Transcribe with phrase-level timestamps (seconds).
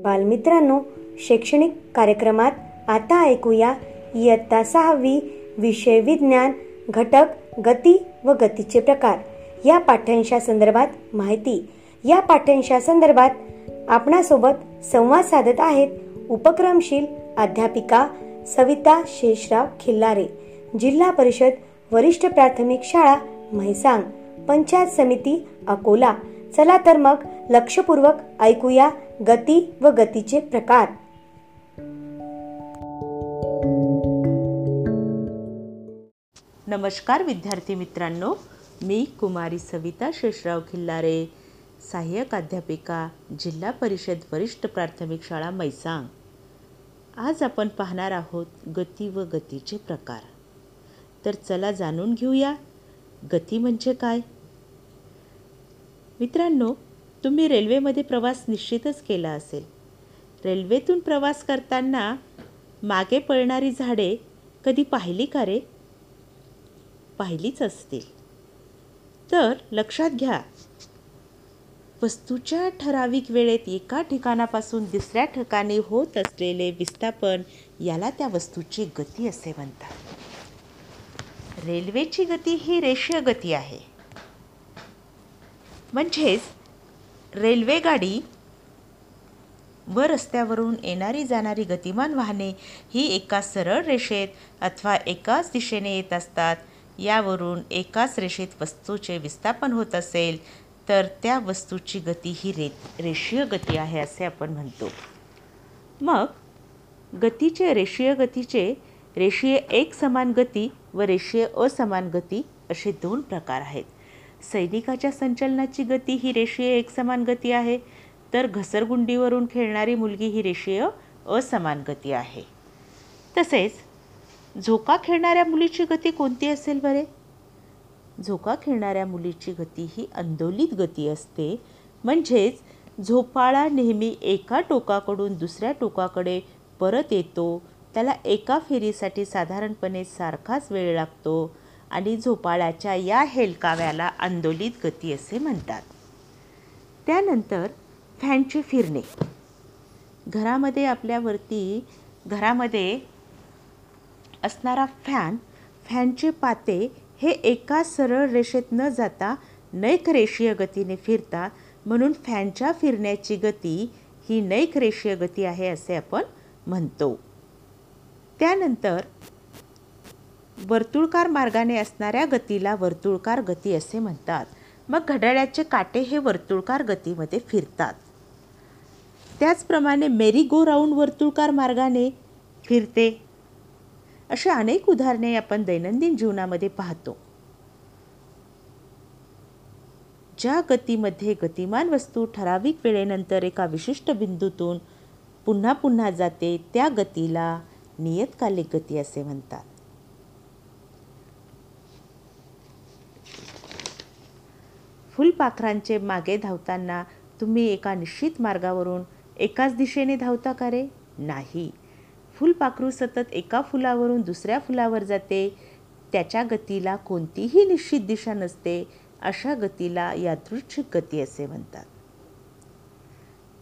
[0.00, 0.80] बालमित्रांनो
[1.28, 2.52] शैक्षणिक कार्यक्रमात
[2.88, 3.74] आता ऐकूया
[4.14, 5.20] इयत्ता सहावी
[5.58, 6.52] विषय विज्ञान
[6.88, 7.24] घटक
[7.66, 9.18] गती व गतीचे प्रकार.
[9.64, 11.68] या पाठ्यांशा संदर्भात माहिती.
[12.04, 13.30] या पाठ्यांशा संदर्भात
[13.88, 15.88] आपणासोबत संवाद साधत आहेत
[16.28, 17.06] उपक्रमशील
[17.38, 18.06] अध्यापिका
[18.46, 20.26] सविता शेषराव खिल्लारे
[20.80, 21.50] जिल्हा परिषद
[21.92, 23.16] वरिष्ठ प्राथमिक शाळा
[23.52, 24.02] म्हैसांग
[24.48, 26.14] पंचायत समिती अकोला.
[26.56, 27.14] चला तर मग
[27.50, 30.88] लक्षपूर्वक ऐकूया गती व गतीचे प्रकार.
[36.66, 38.34] नमस्कार विद्यार्थी मित्रांनो
[38.82, 41.26] मी कुमारी सविता शेषराव खिल्लारे
[41.92, 43.08] सहाय्यक अध्यापिका
[43.38, 46.06] जिल्हा परिषद वरिष्ठ प्राथमिक शाळा मैसांग
[47.16, 50.20] आज आपण पाहणार आहोत गती व गतीचे प्रकार.
[51.24, 52.54] तर चला जाणून घेऊया
[53.32, 54.20] गती म्हणजे काय?
[56.20, 56.74] मित्रांनो
[57.26, 59.64] तुम्ही रेल्वेमध्ये प्रवास निश्चितच केला असेल.
[60.44, 62.16] रेल्वेतून प्रवास करताना
[62.82, 64.16] मागे पळणारी झाडे
[64.64, 65.60] कधी पाहिली का रे?
[67.18, 68.00] पाहिलीच असतील.
[69.32, 70.42] तर लक्षात घ्या.
[72.02, 77.42] वस्तूच्या ठराविक वेळेत एका ठिकाणापासून दुसऱ्या ठिकाणी होत असलेले विस्थापन
[77.80, 79.92] याला त्या वस्तूची गती असे म्हणतात.
[81.64, 83.78] रेल्वेची गती ही रेषीय गती आहे.
[85.92, 86.40] म्हणजेच
[87.32, 88.20] रेल्वेगाडी
[89.86, 92.48] व रस्त्यावरून येणारी जाणारी गतिमान वाहने
[92.94, 94.28] ही एका सरळ रेषेत
[94.60, 96.56] अथवा एकाच दिशेने येत असतात.
[96.98, 100.38] यावरून एकाच रेषेत वस्तूचे विस्थापन होत असेल
[100.88, 102.68] तर त्या वस्तूची गती ही रे
[103.00, 104.88] रेषीय गती आहे असे आपण म्हणतो.
[106.00, 106.24] मग
[107.12, 108.72] गतीचे रेषीय गतीचे
[109.16, 113.84] रेषीय एक समान गती व रेषीय असमान गती असे दोन प्रकार आहेत.
[114.42, 117.78] सैनिकाच्या संचलनाची गती ही रेषीय एकसमान गती आहे.
[118.32, 120.88] तर घसरगुंडीवरून खेळणारी मुलगी ही रेषीय
[121.26, 122.42] असमान गती आहे.
[123.38, 123.72] तसेच
[124.66, 127.04] झोका खेळणाऱ्या मुलीची गती कोणती असेल बरे?
[128.26, 131.56] झोका खेळणाऱ्या मुलीची गती ही आंदोलित गती असते.
[132.04, 132.58] म्हणजेच
[133.02, 136.40] झोपाळा नेहमी एका टोकाकडून दुसऱ्या टोकाकडे
[136.80, 137.62] परत येतो.
[137.94, 141.56] त्याला एका फेरीसाठी साधारणपणे सारखाच वेळ लागतो.
[141.90, 145.82] आणि झोपाळ्याच्या या हेलकाव्याला आंदोलित गती असे म्हणतात.
[147.06, 147.66] त्यानंतर
[148.22, 149.00] फॅनचे फिरणे.
[150.28, 151.84] घरामध्ये आपल्यावरती
[152.26, 153.00] घरामध्ये
[154.42, 155.36] असणारा फॅन
[155.90, 159.34] फॅनचे पाते हे एका सरळ रेषेत न जाता
[159.72, 161.50] नैक रेषीय गतीने फिरतात
[161.86, 163.92] म्हणून फॅनच्या फिरण्याची गती
[164.28, 166.22] ही नैक रेषीय गती आहे असे आपण
[166.66, 167.18] म्हणतो.
[168.38, 169.00] त्यानंतर
[170.64, 174.46] वर्तुळकार मार्गाने असणाऱ्या गतीला वर्तुळकार गती असे म्हणतात.
[174.88, 177.94] मग घड्याळ्याचे काटे हे वर्तुळकार गतीमध्ये फिरतात.
[179.40, 182.10] त्याचप्रमाणे मेरी गो राऊंड वर्तुळकार मार्गाने
[182.64, 183.22] फिरते.
[184.30, 187.16] अशी अनेक उदाहरणे आपण दैनंदिन जीवनामध्ये पाहतो.
[190.38, 194.78] ज्या गतीमध्ये गतिमान वस्तू ठराविक वेळेनंतर एका विशिष्ट बिंदूतून
[195.44, 197.60] पुन्हा पुन्हा जाते त्या गतीला
[197.98, 199.64] नियतकालिक गती असे म्हणतात.
[205.16, 207.04] फुलपाखरांचे मागे धावताना
[207.40, 209.02] तुम्ही एका निश्चित मार्गावरून
[209.36, 210.86] एकाच दिशेने धावता का रे?
[211.18, 211.70] नाही.
[212.34, 215.58] फुलपाखरू सतत एका फुलावरून दुसऱ्या फुलावर जाते.
[216.12, 218.88] त्याच्या गतीला कोणतीही निश्चित दिशा नसते.
[219.22, 221.84] अशा गतीला यादृच्छिक गती असे म्हणतात.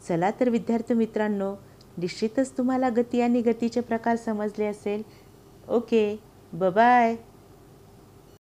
[0.09, 1.55] चला तर विद्यार्थी मित्रांनो
[1.99, 5.03] निश्चितच तुम्हाला गती आणि गतीचे प्रकार समजले असेल.
[5.69, 6.21] Okay
[6.53, 7.17] bye